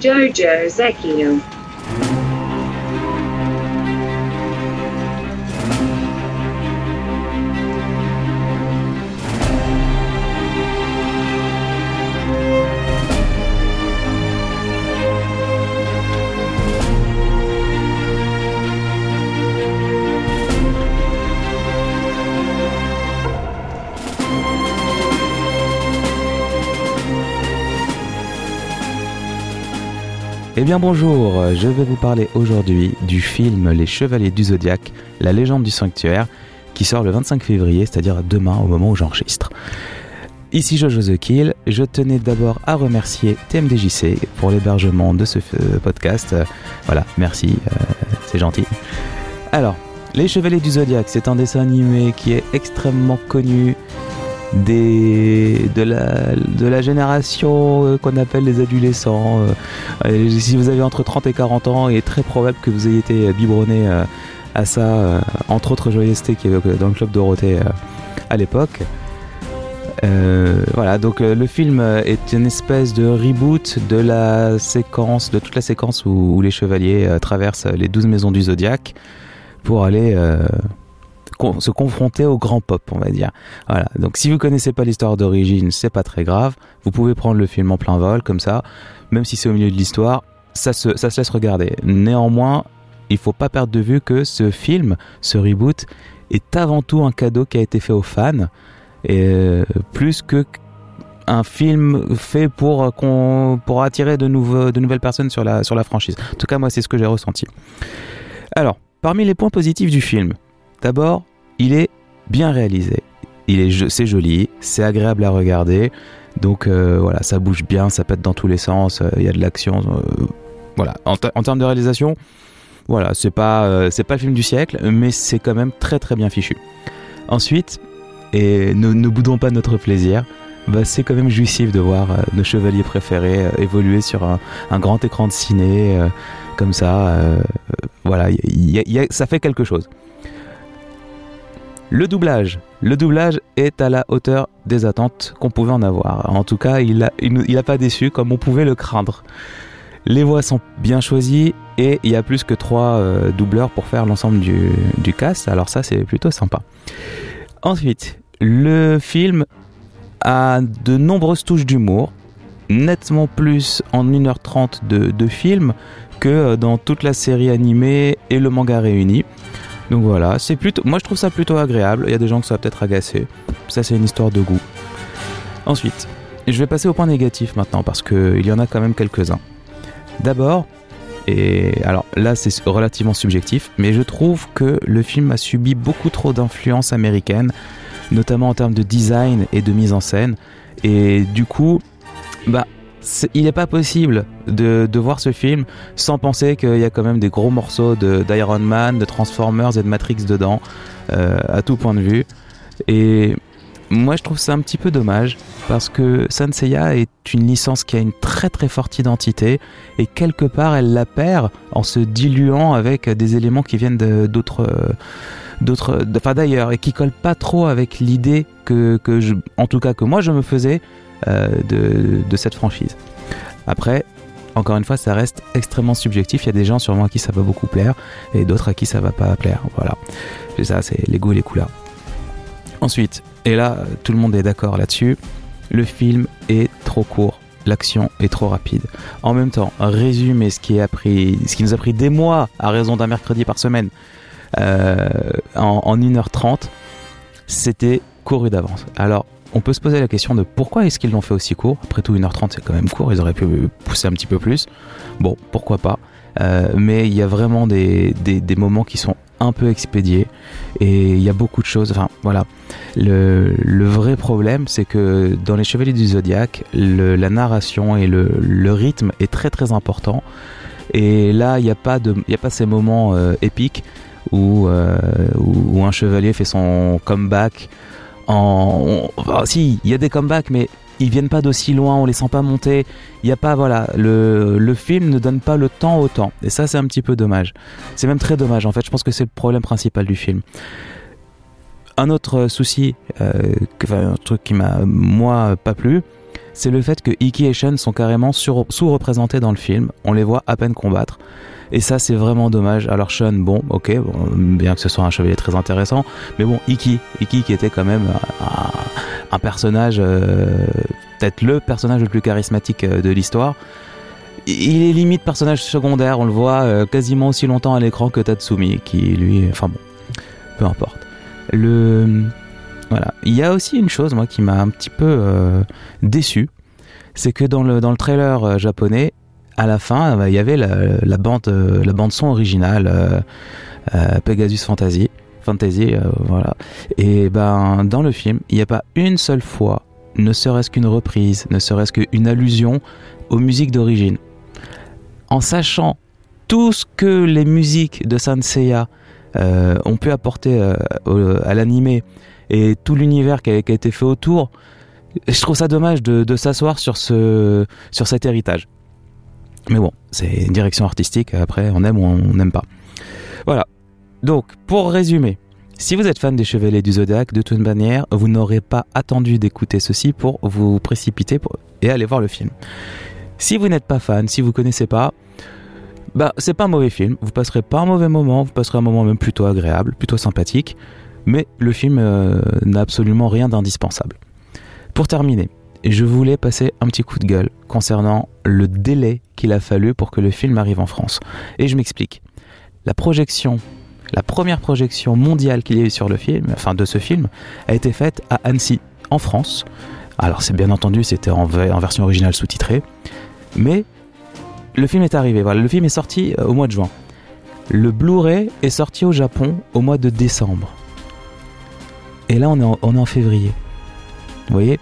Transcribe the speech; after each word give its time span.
Jojo 0.00 0.68
Zekio. 0.68 1.40
Bien 30.66 30.80
bonjour, 30.80 31.54
je 31.54 31.68
vais 31.68 31.84
vous 31.84 31.94
parler 31.94 32.28
aujourd'hui 32.34 32.92
du 33.02 33.20
film 33.20 33.70
Les 33.70 33.86
Chevaliers 33.86 34.32
du 34.32 34.42
Zodiaque, 34.42 34.92
la 35.20 35.32
légende 35.32 35.62
du 35.62 35.70
sanctuaire, 35.70 36.26
qui 36.74 36.84
sort 36.84 37.04
le 37.04 37.12
25 37.12 37.40
février, 37.40 37.86
c'est-à-dire 37.86 38.24
demain 38.24 38.56
au 38.56 38.66
moment 38.66 38.90
où 38.90 38.96
j'enregistre. 38.96 39.50
Ici 40.50 40.76
Jojo 40.76 41.02
The 41.02 41.18
Kill, 41.18 41.54
je 41.68 41.84
tenais 41.84 42.18
d'abord 42.18 42.58
à 42.66 42.74
remercier 42.74 43.36
TMDJC 43.48 44.26
pour 44.38 44.50
l'hébergement 44.50 45.14
de 45.14 45.24
ce 45.24 45.38
euh, 45.38 45.78
podcast. 45.78 46.34
Voilà, 46.86 47.04
merci, 47.16 47.56
euh, 47.70 47.84
c'est 48.26 48.38
gentil. 48.40 48.64
Alors, 49.52 49.76
Les 50.14 50.26
Chevaliers 50.26 50.58
du 50.58 50.72
Zodiaque, 50.72 51.08
c'est 51.08 51.28
un 51.28 51.36
dessin 51.36 51.60
animé 51.60 52.12
qui 52.16 52.32
est 52.32 52.42
extrêmement 52.54 53.20
connu 53.28 53.76
des, 54.52 55.68
de, 55.74 55.82
la, 55.82 56.34
de 56.36 56.66
la 56.66 56.82
génération 56.82 57.84
euh, 57.84 57.98
qu'on 57.98 58.16
appelle 58.16 58.44
les 58.44 58.60
adolescents. 58.60 59.46
Euh, 60.04 60.28
si 60.30 60.56
vous 60.56 60.68
avez 60.68 60.82
entre 60.82 61.02
30 61.02 61.26
et 61.26 61.32
40 61.32 61.68
ans, 61.68 61.88
il 61.88 61.96
est 61.96 62.04
très 62.04 62.22
probable 62.22 62.56
que 62.62 62.70
vous 62.70 62.88
ayez 62.88 62.98
été 62.98 63.32
biberonné 63.32 63.88
euh, 63.88 64.04
à 64.54 64.64
ça, 64.64 65.20
entre 65.48 65.72
autres 65.72 65.90
joyeusetés 65.90 66.34
qui 66.34 66.48
avait 66.48 66.76
dans 66.76 66.88
le 66.88 66.94
club 66.94 67.10
Dorothée 67.10 67.58
à 68.30 68.38
l'époque. 68.38 68.80
voilà, 70.02 70.96
donc 70.96 71.20
le 71.20 71.46
film 71.46 71.78
est 72.06 72.32
une 72.32 72.46
espèce 72.46 72.94
de 72.94 73.06
reboot 73.06 73.78
de 73.90 73.96
la 73.96 74.58
séquence, 74.58 75.30
de 75.30 75.40
toute 75.40 75.56
la 75.56 75.60
séquence 75.60 76.06
où, 76.06 76.40
les 76.40 76.50
chevaliers 76.50 77.06
traversent 77.20 77.66
les 77.66 77.88
12 77.88 78.06
maisons 78.06 78.32
du 78.32 78.40
zodiaque 78.40 78.94
pour 79.62 79.84
aller 79.84 80.16
se 81.58 81.70
confronter 81.70 82.24
au 82.24 82.38
grand 82.38 82.60
pop, 82.60 82.82
on 82.92 82.98
va 82.98 83.10
dire. 83.10 83.30
Voilà. 83.68 83.86
Donc 83.98 84.16
si 84.16 84.30
vous 84.30 84.38
connaissez 84.38 84.72
pas 84.72 84.84
l'histoire 84.84 85.16
d'origine, 85.16 85.70
c'est 85.70 85.90
pas 85.90 86.02
très 86.02 86.24
grave. 86.24 86.56
Vous 86.84 86.90
pouvez 86.90 87.14
prendre 87.14 87.36
le 87.36 87.46
film 87.46 87.70
en 87.72 87.78
plein 87.78 87.98
vol, 87.98 88.22
comme 88.22 88.40
ça. 88.40 88.62
Même 89.10 89.24
si 89.24 89.36
c'est 89.36 89.48
au 89.48 89.52
milieu 89.52 89.70
de 89.70 89.76
l'histoire, 89.76 90.22
ça 90.54 90.72
se, 90.72 90.96
ça 90.96 91.10
se 91.10 91.20
laisse 91.20 91.30
regarder. 91.30 91.76
Néanmoins, 91.82 92.64
il 93.10 93.18
faut 93.18 93.32
pas 93.32 93.48
perdre 93.48 93.72
de 93.72 93.80
vue 93.80 94.00
que 94.00 94.24
ce 94.24 94.50
film, 94.50 94.96
ce 95.20 95.38
reboot, 95.38 95.86
est 96.30 96.56
avant 96.56 96.82
tout 96.82 97.04
un 97.04 97.12
cadeau 97.12 97.44
qui 97.44 97.58
a 97.58 97.60
été 97.60 97.78
fait 97.80 97.92
aux 97.92 98.02
fans, 98.02 98.48
et 99.04 99.26
euh, 99.26 99.64
plus 99.92 100.22
que 100.22 100.44
un 101.28 101.42
film 101.42 102.14
fait 102.16 102.48
pour, 102.48 102.92
pour 102.92 103.82
attirer 103.82 104.16
de, 104.16 104.28
nouveaux, 104.28 104.70
de 104.70 104.80
nouvelles 104.80 105.00
personnes 105.00 105.28
sur 105.28 105.42
la, 105.42 105.64
sur 105.64 105.74
la 105.74 105.82
franchise. 105.82 106.14
En 106.32 106.36
tout 106.36 106.46
cas, 106.46 106.58
moi, 106.58 106.70
c'est 106.70 106.82
ce 106.82 106.88
que 106.88 106.98
j'ai 106.98 107.06
ressenti. 107.06 107.46
Alors, 108.54 108.78
parmi 109.02 109.24
les 109.24 109.34
points 109.34 109.50
positifs 109.50 109.90
du 109.90 110.00
film, 110.00 110.34
D'abord, 110.82 111.24
il 111.58 111.72
est 111.72 111.88
bien 112.30 112.52
réalisé. 112.52 113.02
Il 113.48 113.60
est, 113.60 113.88
c'est 113.88 114.06
joli, 114.06 114.48
c'est 114.60 114.82
agréable 114.82 115.24
à 115.24 115.30
regarder. 115.30 115.92
Donc 116.40 116.66
euh, 116.66 116.98
voilà, 117.00 117.22
ça 117.22 117.38
bouge 117.38 117.64
bien, 117.64 117.88
ça 117.88 118.04
pète 118.04 118.20
dans 118.20 118.34
tous 118.34 118.46
les 118.46 118.58
sens. 118.58 119.00
Euh, 119.00 119.10
il 119.16 119.22
y 119.22 119.28
a 119.28 119.32
de 119.32 119.40
l'action. 119.40 119.78
Euh, 119.78 120.26
voilà. 120.76 120.94
En, 121.04 121.16
termes 121.16 121.58
de 121.58 121.64
réalisation, 121.64 122.16
voilà, 122.88 123.12
c'est 123.14 123.30
pas 123.30 123.90
c'est 123.90 124.04
pas 124.04 124.14
le 124.14 124.20
film 124.20 124.34
du 124.34 124.42
siècle, 124.42 124.78
mais 124.90 125.10
c'est 125.10 125.38
quand 125.38 125.54
même 125.54 125.72
très 125.78 125.98
très 125.98 126.16
bien 126.16 126.28
fichu. 126.28 126.56
Ensuite, 127.28 127.80
et 128.32 128.74
ne, 128.74 129.08
boudons 129.08 129.38
pas 129.38 129.50
notre 129.50 129.76
plaisir. 129.78 130.24
Bah, 130.68 130.84
c'est 130.84 131.04
quand 131.04 131.14
même 131.14 131.30
jouissif 131.30 131.70
de 131.70 131.78
voir 131.78 132.08
nos 132.34 132.42
chevaliers 132.42 132.82
préférés 132.82 133.46
évoluer 133.56 134.00
sur 134.00 134.24
un, 134.24 134.78
grand 134.80 135.02
écran 135.04 135.28
de 135.28 135.32
ciné 135.32 135.98
comme 136.56 136.72
ça. 136.72 137.16
voilà, 138.04 138.28
ça 139.10 139.26
fait 139.26 139.40
quelque 139.40 139.64
chose. 139.64 139.88
Le 141.90 142.08
doublage. 142.08 142.58
Le 142.80 142.96
doublage 142.96 143.40
est 143.56 143.80
à 143.80 143.88
la 143.88 144.04
hauteur 144.08 144.48
des 144.66 144.84
attentes 144.84 145.34
qu'on 145.38 145.50
pouvait 145.50 145.72
en 145.72 145.82
avoir. 145.82 146.28
En 146.34 146.42
tout 146.42 146.56
cas, 146.56 146.80
il 146.80 146.98
n'a 146.98 147.62
pas 147.62 147.78
déçu 147.78 148.10
comme 148.10 148.32
on 148.32 148.38
pouvait 148.38 148.64
le 148.64 148.74
craindre. 148.74 149.22
Les 150.04 150.24
voix 150.24 150.42
sont 150.42 150.60
bien 150.78 151.00
choisies 151.00 151.54
et 151.78 152.00
il 152.02 152.10
y 152.10 152.16
a 152.16 152.22
plus 152.22 152.44
que 152.44 152.54
trois 152.54 152.96
euh, 152.96 153.32
doubleurs 153.32 153.70
pour 153.70 153.86
faire 153.86 154.06
l'ensemble 154.06 154.40
du, 154.40 154.70
du, 154.98 155.12
cast. 155.12 155.48
Alors 155.48 155.68
ça, 155.68 155.82
c'est 155.82 156.04
plutôt 156.04 156.30
sympa. 156.30 156.62
Ensuite, 157.62 158.18
le 158.40 158.98
film 159.00 159.44
a 160.20 160.60
de 160.60 160.96
nombreuses 160.96 161.44
touches 161.44 161.66
d'humour, 161.66 162.12
nettement 162.68 163.26
plus 163.26 163.82
en 163.92 164.04
1h30 164.04 164.86
de, 164.88 165.10
de 165.10 165.26
film 165.26 165.72
que 166.20 166.56
dans 166.56 166.78
toute 166.78 167.02
la 167.02 167.12
série 167.12 167.50
animée 167.50 168.16
et 168.30 168.38
le 168.38 168.50
manga 168.50 168.80
réuni. 168.80 169.24
Donc 169.90 170.02
voilà, 170.02 170.38
c'est 170.38 170.56
plutôt, 170.56 170.82
moi 170.84 170.98
je 170.98 171.04
trouve 171.04 171.18
ça 171.18 171.30
plutôt 171.30 171.56
agréable. 171.56 172.04
Il 172.08 172.12
y 172.12 172.14
a 172.14 172.18
des 172.18 172.28
gens 172.28 172.40
que 172.40 172.46
ça 172.46 172.54
va 172.54 172.58
peut-être 172.58 172.82
agacer. 172.82 173.26
Ça, 173.68 173.82
c'est 173.82 173.94
une 173.94 174.04
histoire 174.04 174.30
de 174.30 174.40
goût. 174.40 174.60
Ensuite, 175.64 176.08
je 176.46 176.58
vais 176.58 176.66
passer 176.66 176.88
au 176.88 176.92
point 176.92 177.06
négatif 177.06 177.56
maintenant 177.56 177.82
parce 177.82 178.02
qu'il 178.02 178.44
y 178.44 178.52
en 178.52 178.58
a 178.58 178.66
quand 178.66 178.80
même 178.80 178.94
quelques-uns. 178.94 179.40
D'abord, 180.20 180.66
et 181.26 181.82
alors 181.84 182.04
là 182.16 182.36
c'est 182.36 182.52
relativement 182.64 183.14
subjectif, 183.14 183.70
mais 183.78 183.92
je 183.92 184.02
trouve 184.02 184.46
que 184.54 184.78
le 184.86 185.02
film 185.02 185.32
a 185.32 185.36
subi 185.36 185.74
beaucoup 185.74 186.08
trop 186.08 186.32
d'influence 186.32 186.92
américaine, 186.92 187.52
notamment 188.12 188.48
en 188.48 188.54
termes 188.54 188.74
de 188.74 188.82
design 188.82 189.46
et 189.52 189.60
de 189.60 189.72
mise 189.72 189.92
en 189.92 190.00
scène. 190.00 190.36
Et 190.84 191.22
du 191.22 191.44
coup, 191.44 191.80
bah 192.46 192.66
il 193.34 193.44
n'est 193.44 193.52
pas 193.52 193.66
possible 193.66 194.24
de, 194.46 194.98
voir 194.98 195.20
ce 195.20 195.32
film 195.32 195.64
sans 195.94 196.18
penser 196.18 196.56
qu'il 196.56 196.78
y 196.78 196.84
a 196.84 196.90
quand 196.90 197.02
même 197.02 197.18
des 197.18 197.28
gros 197.28 197.50
morceaux 197.50 197.94
d'Iron 197.94 198.58
Man, 198.58 198.98
de 198.98 199.04
Transformers 199.04 199.76
et 199.76 199.82
de 199.82 199.88
Matrix 199.88 200.24
dedans, 200.26 200.60
euh, 201.12 201.38
à 201.48 201.62
tout 201.62 201.76
point 201.76 201.94
de 201.94 202.00
vue. 202.00 202.24
Et 202.88 203.36
moi 203.90 204.16
je 204.16 204.22
trouve 204.22 204.38
ça 204.38 204.52
un 204.52 204.60
petit 204.60 204.78
peu 204.78 204.90
dommage 204.90 205.36
parce 205.68 205.88
que 205.88 206.26
Senseiya 206.28 206.96
est 206.96 207.32
une 207.32 207.46
licence 207.46 207.84
qui 207.84 207.96
a 207.96 208.00
une 208.00 208.12
très 208.12 208.50
très 208.50 208.68
forte 208.68 208.98
identité 208.98 209.60
et 209.98 210.06
quelque 210.06 210.44
part 210.44 210.74
elle 210.74 210.92
la 210.92 211.06
perd 211.06 211.50
en 211.70 211.84
se 211.84 212.00
diluant 212.00 212.74
avec 212.74 213.08
des 213.08 213.36
éléments 213.36 213.62
qui 213.62 213.76
viennent 213.76 213.96
d'autres 214.26 214.96
d'autres 215.60 216.04
enfin 216.16 216.34
d'ailleurs 216.34 216.72
et 216.72 216.78
qui 216.78 216.92
collent 216.92 217.12
pas 217.12 217.36
trop 217.36 217.66
avec 217.66 218.00
l'idée 218.00 218.44
que, 218.64 218.98
que 219.02 219.20
en 219.56 219.68
tout 219.68 219.78
cas 219.78 219.94
que 219.94 220.04
moi 220.04 220.20
je 220.20 220.32
me 220.32 220.42
faisais 220.42 220.80
euh, 221.26 221.48
de, 221.68 222.36
cette 222.36 222.54
franchise. 222.54 222.96
Après, 223.66 224.04
encore 224.54 224.76
une 224.76 224.84
fois, 224.84 224.96
ça 224.96 225.14
reste 225.14 225.42
extrêmement 225.54 225.94
subjectif. 225.94 226.44
Il 226.44 226.46
y 226.46 226.50
a 226.50 226.52
des 226.52 226.64
gens 226.64 226.78
sûrement 226.78 227.04
à 227.04 227.08
qui 227.08 227.18
ça 227.18 227.32
va 227.32 227.42
beaucoup 227.42 227.66
plaire 227.66 227.94
et 228.34 228.44
d'autres 228.44 228.68
à 228.68 228.74
qui 228.74 228.86
ça 228.86 229.00
va 229.00 229.12
pas 229.12 229.34
plaire. 229.36 229.60
Voilà. 229.76 229.96
C'est 230.56 230.64
ça, 230.64 230.82
c'est 230.82 231.06
les 231.08 231.18
goûts 231.18 231.32
et 231.32 231.36
les 231.36 231.42
couleurs. 231.42 231.70
Ensuite, 232.80 233.22
et 233.44 233.56
là, 233.56 233.78
tout 234.02 234.12
le 234.12 234.18
monde 234.18 234.34
est 234.34 234.42
d'accord 234.42 234.76
là-dessus, 234.76 235.16
le 235.70 235.84
film 235.84 236.26
est 236.48 236.70
trop 236.84 237.04
court. 237.04 237.40
L'action 237.64 238.10
est 238.20 238.28
trop 238.28 238.48
rapide. 238.48 238.82
En 239.22 239.34
même 239.34 239.50
temps, 239.50 239.72
résumer 239.80 240.50
ce 240.50 240.60
qui, 240.60 240.76
ce 240.76 241.56
qui 241.56 241.62
nous 241.64 241.74
a 241.74 241.76
pris 241.76 241.92
des 241.92 242.10
mois 242.10 242.48
à 242.60 242.70
raison 242.70 242.96
d'un 242.96 243.08
mercredi 243.08 243.44
par 243.44 243.58
semaine 243.58 243.88
euh, 244.58 245.08
en, 245.56 245.80
en 245.84 245.96
1h30, 245.98 246.68
c'était 247.46 248.00
couru 248.24 248.50
d'avance. 248.50 248.86
Alors, 248.96 249.26
on 249.54 249.60
peut 249.60 249.72
se 249.72 249.80
poser 249.80 250.00
la 250.00 250.08
question 250.08 250.34
de 250.34 250.42
pourquoi 250.42 250.86
est-ce 250.86 250.98
qu'ils 250.98 251.10
l'ont 251.10 251.20
fait 251.20 251.34
aussi 251.34 251.54
court 251.54 251.76
Après 251.84 252.02
tout, 252.02 252.14
1h30 252.14 252.52
c'est 252.54 252.64
quand 252.64 252.74
même 252.74 252.88
court, 252.88 253.12
ils 253.12 253.20
auraient 253.20 253.34
pu 253.34 253.46
pousser 253.84 254.08
un 254.08 254.12
petit 254.12 254.26
peu 254.26 254.38
plus. 254.38 254.66
Bon, 255.20 255.36
pourquoi 255.52 255.78
pas. 255.78 255.98
Euh, 256.40 256.68
mais 256.76 257.06
il 257.06 257.14
y 257.14 257.22
a 257.22 257.26
vraiment 257.26 257.66
des, 257.66 258.14
moments 258.56 258.84
qui 258.84 258.98
sont 258.98 259.16
un 259.40 259.52
peu 259.52 259.68
expédiés 259.68 260.26
et 260.80 261.12
il 261.12 261.20
y 261.20 261.28
a 261.28 261.32
beaucoup 261.32 261.62
de 261.62 261.66
choses. 261.66 261.90
Enfin 261.90 262.08
voilà, 262.22 262.44
le, 262.96 263.54
vrai 263.84 264.16
problème 264.16 264.68
c'est 264.68 264.84
que 264.84 265.36
dans 265.44 265.56
les 265.56 265.64
Chevaliers 265.64 265.92
du 265.92 266.06
Zodiaque, 266.06 266.64
la 266.72 267.30
narration 267.30 267.96
et 267.96 268.06
le, 268.06 268.72
rythme 268.72 269.12
est 269.20 269.30
très 269.30 269.50
très 269.50 269.72
important. 269.72 270.22
Et 270.94 271.32
là, 271.32 271.58
il 271.58 271.64
n'y 271.64 271.70
a, 271.70 271.74
pas 271.74 271.96
a 271.96 272.36
pas 272.40 272.50
ces 272.50 272.64
moments 272.64 273.14
euh, 273.14 273.34
épiques 273.42 273.82
où, 274.30 274.68
euh, 274.68 274.96
où, 275.36 275.84
un 275.84 275.90
chevalier 275.90 276.32
fait 276.32 276.44
son 276.44 277.00
comeback 277.04 277.68
en, 278.26 279.08
si, 279.44 279.80
il 279.84 279.90
y 279.90 279.94
a 279.94 279.98
des 279.98 280.08
comebacks, 280.08 280.50
mais 280.50 280.68
ils 280.98 281.10
viennent 281.10 281.28
pas 281.28 281.42
d'aussi 281.42 281.74
loin, 281.74 281.96
on 281.96 282.06
les 282.06 282.12
sent 282.12 282.28
pas 282.30 282.42
monter. 282.42 282.86
Il 283.22 283.28
y 283.28 283.32
a 283.32 283.36
pas, 283.36 283.54
voilà, 283.54 283.88
le, 283.96 284.58
le, 284.58 284.74
film 284.74 285.10
ne 285.10 285.18
donne 285.18 285.40
pas 285.40 285.56
le 285.56 285.68
temps 285.68 286.00
au 286.00 286.08
temps. 286.08 286.32
Et 286.42 286.50
ça, 286.50 286.66
c'est 286.66 286.78
un 286.78 286.84
petit 286.84 287.02
peu 287.02 287.16
dommage. 287.16 287.54
C'est 287.96 288.06
même 288.06 288.18
très 288.18 288.36
dommage, 288.36 288.66
en 288.66 288.72
fait. 288.72 288.84
Je 288.84 288.90
pense 288.90 289.02
que 289.02 289.10
c'est 289.10 289.24
le 289.24 289.30
problème 289.34 289.62
principal 289.62 290.06
du 290.06 290.16
film. 290.16 290.40
Un 291.98 292.10
autre 292.10 292.48
souci, 292.48 292.94
euh, 293.20 293.54
un 293.90 294.14
truc 294.22 294.44
qui 294.44 294.54
m'a, 294.54 294.80
moi, 294.84 295.56
pas 295.62 295.74
plu, 295.74 296.02
c'est 296.56 296.70
le 296.70 296.80
fait 296.80 297.02
que 297.02 297.10
Iki 297.20 297.46
et 297.46 297.54
Sean 297.54 297.76
sont 297.76 297.92
carrément 297.92 298.32
sous-représentés 298.32 299.40
dans 299.40 299.50
le 299.50 299.58
film. 299.58 299.92
On 300.04 300.14
les 300.14 300.24
voit 300.24 300.42
à 300.46 300.56
peine 300.56 300.72
combattre. 300.72 301.18
Et 301.70 301.80
ça, 301.80 301.98
c'est 301.98 302.14
vraiment 302.14 302.48
dommage. 302.48 302.88
Alors 302.88 303.10
Sean, 303.10 303.32
bon, 303.32 303.62
ok, 303.68 303.92
bien 304.34 304.74
que 304.74 304.80
ce 304.80 304.88
soit 304.88 305.04
un 305.04 305.10
chevalier 305.10 305.36
très 305.36 305.54
intéressant, 305.54 306.04
mais 306.38 306.44
bon, 306.44 306.58
Iki, 306.66 306.98
Iki 307.20 307.42
qui 307.42 307.52
était 307.52 307.68
quand 307.68 307.84
même 307.84 308.08
un, 309.30 309.38
personnage, 309.38 309.96
euh, 309.98 310.66
peut-être 311.18 311.42
le 311.42 311.60
personnage 311.60 312.00
le 312.00 312.08
plus 312.08 312.22
charismatique 312.22 312.84
euh, 312.84 313.02
de 313.02 313.10
l'histoire. 313.10 313.54
Il 314.46 314.82
est 314.82 314.92
limite 314.94 315.22
personnage 315.22 315.62
secondaire, 315.62 316.20
on 316.20 316.24
le 316.24 316.32
voit 316.32 316.62
euh, 316.62 316.86
quasiment 316.86 317.28
aussi 317.28 317.46
longtemps 317.46 317.74
à 317.74 317.80
l'écran 317.80 318.08
que 318.08 318.20
Tatsumi, 318.20 318.80
qui 318.82 319.00
lui, 319.00 319.46
enfin 319.50 319.68
bon, 319.68 319.78
peu 320.58 320.64
importe. 320.64 320.96
Le 321.52 322.24
voilà. 322.90 323.14
Il 323.24 323.34
y 323.34 323.42
a 323.42 323.52
aussi 323.52 323.78
une 323.78 323.88
chose, 323.88 324.14
moi, 324.14 324.26
qui 324.26 324.42
m'a 324.42 324.60
un 324.60 324.68
petit 324.68 324.90
peu 324.90 325.64
déçu, 326.02 326.48
c'est 327.14 327.32
que 327.32 327.44
dans 327.44 327.62
le, 327.62 327.80
dans 327.80 327.90
le 327.90 327.96
trailer 327.96 328.58
japonais, 328.58 329.12
à 329.56 329.66
la 329.66 329.78
fin, 329.78 330.18
euh, 330.18 330.28
il 330.28 330.34
y 330.34 330.38
avait 330.38 330.56
la, 330.56 331.16
bande, 331.18 331.48
euh, 331.48 331.82
la 331.84 331.92
bande 331.92 332.12
son 332.12 332.28
originale, 332.28 333.24
euh, 333.94 334.20
Pegasus 334.24 334.64
Fantasy. 334.64 335.10
Fantasy, 335.42 335.94
voilà. 336.18 336.54
Et 336.98 337.30
ben, 337.30 337.84
dans 337.84 338.02
le 338.02 338.10
film, 338.10 338.40
il 338.50 338.56
n'y 338.56 338.62
a 338.62 338.66
pas 338.66 338.82
une 338.96 339.16
seule 339.16 339.40
fois, 339.40 339.82
ne 340.16 340.32
serait-ce 340.32 340.70
qu'une 340.70 340.86
reprise, 340.86 341.46
ne 341.50 341.60
serait-ce 341.60 341.92
qu'une 341.92 342.26
allusion 342.26 342.80
aux 343.30 343.38
musiques 343.38 343.70
d'origine. 343.70 344.18
En 345.30 345.40
sachant 345.40 345.98
tout 346.48 346.72
ce 346.72 346.84
que 346.96 347.24
les 347.24 347.44
musiques 347.44 348.08
de 348.08 348.18
Sanseiya 348.18 348.88
ont 349.36 349.96
pu 349.96 350.10
apporter 350.10 350.60
à 351.44 351.54
l'animé 351.54 352.02
et 352.50 352.76
tout 352.76 352.94
l'univers 352.94 353.42
qui, 353.42 353.50
a 353.50 353.56
été 353.56 353.90
fait 353.90 354.04
autour, 354.04 354.50
je 355.26 355.40
trouve 355.40 355.56
ça 355.56 355.68
dommage 355.68 356.02
de, 356.02 356.36
s'asseoir 356.36 356.78
sur 356.78 356.96
cet 356.96 358.26
héritage. 358.26 358.68
Mais 359.68 359.78
bon, 359.78 359.90
c'est 360.12 360.44
une 360.44 360.52
direction 360.52 360.84
artistique, 360.84 361.34
après 361.34 361.70
on 361.74 361.82
aime 361.82 361.98
ou 361.98 362.04
on 362.04 362.34
n'aime 362.34 362.52
pas. 362.52 362.62
Voilà. 363.46 363.66
Donc, 364.22 364.46
pour 364.66 364.90
résumer, 364.90 365.38
si 365.78 365.94
vous 365.94 366.06
êtes 366.06 366.18
fan 366.18 366.36
des 366.36 366.44
Chevaliers 366.44 366.82
du 366.82 366.92
Zodiac, 366.92 367.32
de 367.32 367.42
toute 367.42 367.58
manière, 367.58 368.06
vous 368.10 368.28
n'aurez 368.28 368.60
pas 368.60 368.86
attendu 368.94 369.38
d'écouter 369.38 369.78
ceci 369.78 370.12
pour 370.12 370.38
vous 370.42 370.80
précipiter 370.80 371.38
et 371.82 371.90
aller 371.90 372.06
voir 372.06 372.20
le 372.20 372.28
film. 372.28 372.50
Si 373.38 373.56
vous 373.56 373.68
n'êtes 373.68 373.84
pas 373.84 373.98
fan, 373.98 374.26
si 374.26 374.40
vous 374.40 374.52
connaissez 374.52 374.86
pas, 374.86 375.12
bah 376.14 376.32
c'est 376.38 376.54
pas 376.54 376.64
un 376.64 376.68
mauvais 376.68 376.88
film. 376.88 377.16
Vous 377.20 377.30
passerez 377.30 377.60
pas 377.60 377.80
un 377.80 377.86
mauvais 377.86 378.08
moment, 378.08 378.42
vous 378.42 378.52
passerez 378.52 378.78
un 378.78 378.82
moment 378.82 379.04
même 379.04 379.18
plutôt 379.18 379.44
agréable, 379.44 379.94
plutôt 379.98 380.16
sympathique. 380.16 380.76
Mais 381.26 381.46
le 381.58 381.72
film 381.72 381.98
euh, 381.98 382.40
n'a 382.64 382.80
absolument 382.80 383.28
rien 383.28 383.48
d'indispensable. 383.48 384.16
Pour 384.94 385.08
terminer, 385.08 385.50
je 385.84 386.04
voulais 386.04 386.36
passer 386.36 386.72
un 386.80 386.86
petit 386.86 387.02
coup 387.02 387.18
de 387.18 387.26
gueule 387.26 387.50
concernant 387.68 388.28
le 388.44 388.68
délai 388.68 389.20
qu'il 389.34 389.52
a 389.52 389.60
fallu 389.60 389.94
pour 389.94 390.10
que 390.10 390.20
le 390.20 390.30
film 390.30 390.58
arrive 390.58 390.80
en 390.80 390.86
France. 390.86 391.20
Et 391.58 391.68
je 391.68 391.76
m'explique. 391.76 392.22
La 392.86 392.94
projection, 392.94 393.58
la 394.14 394.22
première 394.22 394.60
projection 394.60 395.16
mondiale 395.16 395.62
qu'il 395.62 395.78
y 395.78 395.82
a 395.82 395.84
eu 395.84 395.90
sur 395.90 396.08
le 396.08 396.16
film, 396.16 396.46
enfin 396.52 396.74
de 396.74 396.84
ce 396.84 396.98
film, 396.98 397.28
a 397.68 397.74
été 397.74 397.92
faite 397.92 398.22
à 398.30 398.40
Annecy, 398.44 398.80
en 399.10 399.18
France. 399.18 399.64
Alors 400.18 400.42
c'est 400.42 400.54
bien 400.54 400.70
entendu, 400.70 401.04
c'était 401.04 401.30
en, 401.30 401.44
version 401.44 402.04
originale 402.04 402.34
sous-titrée, 402.34 402.82
mais 403.56 403.84
le 404.74 404.86
film 404.86 405.02
est 405.02 405.14
arrivé. 405.14 405.42
Voilà, 405.42 405.60
le 405.60 405.68
film 405.68 405.84
est 405.84 405.90
sorti 405.90 406.34
euh, 406.38 406.44
au 406.44 406.54
mois 406.54 406.66
de 406.66 406.72
juin. 406.72 406.88
Le 407.70 407.90
Blu-ray 407.90 408.50
est 408.62 408.70
sorti 408.70 409.04
au 409.04 409.12
Japon 409.12 409.56
au 409.74 409.80
mois 409.80 409.98
de 409.98 410.08
décembre. 410.08 410.72
Et 412.28 412.38
là, 412.38 412.48
on 412.48 412.60
est 412.60 412.98
en 412.98 413.04
février. 413.04 413.52
Vous 414.48 414.54
voyez? 414.54 414.78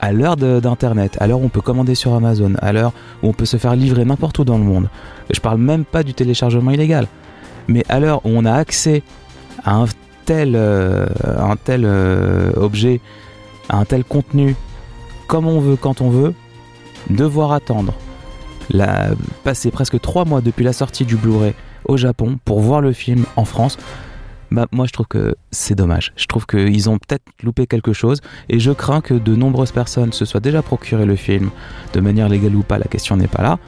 À 0.00 0.12
l'heure 0.12 0.36
d'Internet, 0.36 1.18
à 1.20 1.26
l'heure 1.26 1.40
où 1.40 1.44
on 1.44 1.50
peut 1.50 1.60
commander 1.60 1.94
sur 1.94 2.14
Amazon, 2.14 2.54
à 2.60 2.72
l'heure 2.72 2.92
où 3.22 3.28
on 3.28 3.32
peut 3.32 3.44
se 3.44 3.58
faire 3.58 3.76
livrer 3.76 4.04
n'importe 4.04 4.38
où 4.38 4.44
dans 4.44 4.56
le 4.56 4.64
monde. 4.64 4.88
Je 5.30 5.40
parle 5.40 5.58
même 5.58 5.84
pas 5.84 6.02
du 6.02 6.14
téléchargement 6.14 6.70
illégal, 6.70 7.06
mais 7.68 7.84
à 7.88 8.00
l'heure 8.00 8.24
où 8.24 8.30
on 8.30 8.46
a 8.46 8.52
accès 8.52 9.02
à 9.62 9.74
un 9.74 9.84
tel, 10.24 10.54
euh, 10.56 11.06
un 11.24 11.56
tel 11.56 11.82
euh, 11.84 12.50
objet, 12.56 13.00
à 13.68 13.76
un 13.76 13.84
tel 13.84 14.04
contenu, 14.04 14.56
comme 15.26 15.46
on 15.46 15.60
veut, 15.60 15.76
quand 15.76 16.00
on 16.00 16.08
veut, 16.08 16.34
devoir 17.10 17.52
attendre, 17.52 17.92
la, 18.70 19.10
passer 19.44 19.70
presque 19.70 20.00
trois 20.00 20.24
mois 20.24 20.40
depuis 20.40 20.64
la 20.64 20.72
sortie 20.72 21.04
du 21.04 21.16
Blu-ray 21.16 21.54
au 21.84 21.96
Japon 21.96 22.38
pour 22.44 22.60
voir 22.60 22.80
le 22.80 22.92
film 22.92 23.26
en 23.36 23.44
France, 23.44 23.76
bah, 24.50 24.66
moi 24.72 24.86
je 24.86 24.92
trouve 24.92 25.06
que 25.06 25.34
c'est 25.50 25.74
dommage. 25.74 26.12
Je 26.16 26.26
trouve 26.26 26.46
qu'ils 26.46 26.90
ont 26.90 26.98
peut-être 26.98 27.24
loupé 27.42 27.66
quelque 27.66 27.92
chose 27.92 28.20
et 28.48 28.58
je 28.58 28.72
crains 28.72 29.00
que 29.00 29.14
de 29.14 29.34
nombreuses 29.34 29.72
personnes 29.72 30.12
se 30.12 30.24
soient 30.24 30.40
déjà 30.40 30.62
procuré 30.62 31.06
le 31.06 31.16
film 31.16 31.50
de 31.92 32.00
manière 32.00 32.28
légale 32.28 32.56
ou 32.56 32.62
pas, 32.62 32.78
la 32.78 32.86
question 32.86 33.16
n'est 33.16 33.28
pas 33.28 33.42
là, 33.42 33.58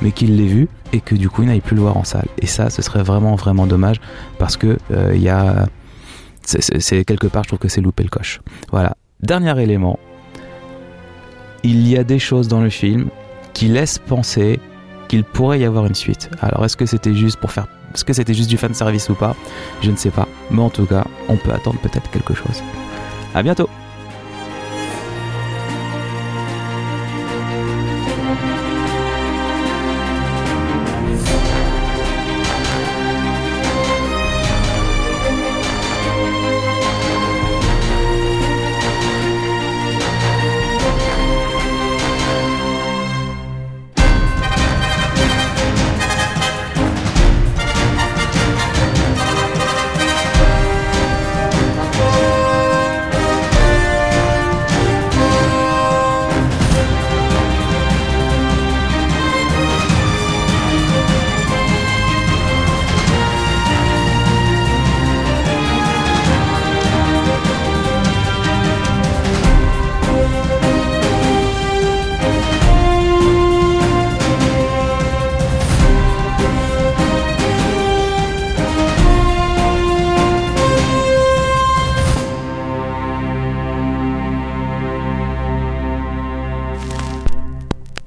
mais 0.00 0.12
qu'ils 0.12 0.36
l'aient 0.36 0.46
vu 0.46 0.68
et 0.92 1.00
que 1.00 1.14
du 1.14 1.28
coup 1.28 1.42
ils 1.42 1.48
n'aillent 1.48 1.60
plus 1.60 1.76
le 1.76 1.82
voir 1.82 1.96
en 1.96 2.04
salle. 2.04 2.28
Et 2.38 2.46
ça, 2.46 2.70
ce 2.70 2.82
serait 2.82 3.02
vraiment 3.02 3.34
vraiment 3.34 3.66
dommage 3.66 4.00
parce 4.38 4.56
que 4.56 4.78
euh, 4.90 5.12
il 5.14 5.22
y 5.22 5.28
a, 5.28 5.68
c'est 6.44 7.04
quelque 7.04 7.26
part, 7.26 7.44
je 7.44 7.48
trouve 7.48 7.58
que 7.58 7.68
c'est 7.68 7.80
loupé 7.80 8.02
le 8.02 8.08
coche. 8.08 8.40
Voilà. 8.70 8.96
Dernier 9.20 9.60
élément, 9.62 9.98
il 11.62 11.86
y 11.86 11.96
a 11.96 12.04
des 12.04 12.18
choses 12.18 12.48
dans 12.48 12.60
le 12.60 12.70
film 12.70 13.08
qui 13.52 13.68
laissent 13.68 13.98
penser 13.98 14.58
qu'il 15.12 15.24
pourrait 15.24 15.60
y 15.60 15.66
avoir 15.66 15.84
une 15.84 15.94
suite. 15.94 16.30
Alors 16.40 16.64
est-ce 16.64 16.74
que 16.74 16.86
c'était 16.86 17.12
juste 17.12 17.38
pour 17.38 17.52
faire 17.52 17.66
est-ce 17.94 18.02
que 18.02 18.14
c'était 18.14 18.32
juste 18.32 18.48
du 18.48 18.56
fan 18.56 18.72
service 18.72 19.10
ou 19.10 19.14
pas? 19.14 19.36
Je 19.82 19.90
ne 19.90 19.96
sais 19.96 20.08
pas. 20.10 20.26
Mais 20.50 20.62
en 20.62 20.70
tout 20.70 20.86
cas, 20.86 21.04
on 21.28 21.36
peut 21.36 21.52
attendre 21.52 21.78
peut-être 21.80 22.10
quelque 22.10 22.32
chose. 22.32 22.62
À 23.34 23.42
bientôt 23.42 23.68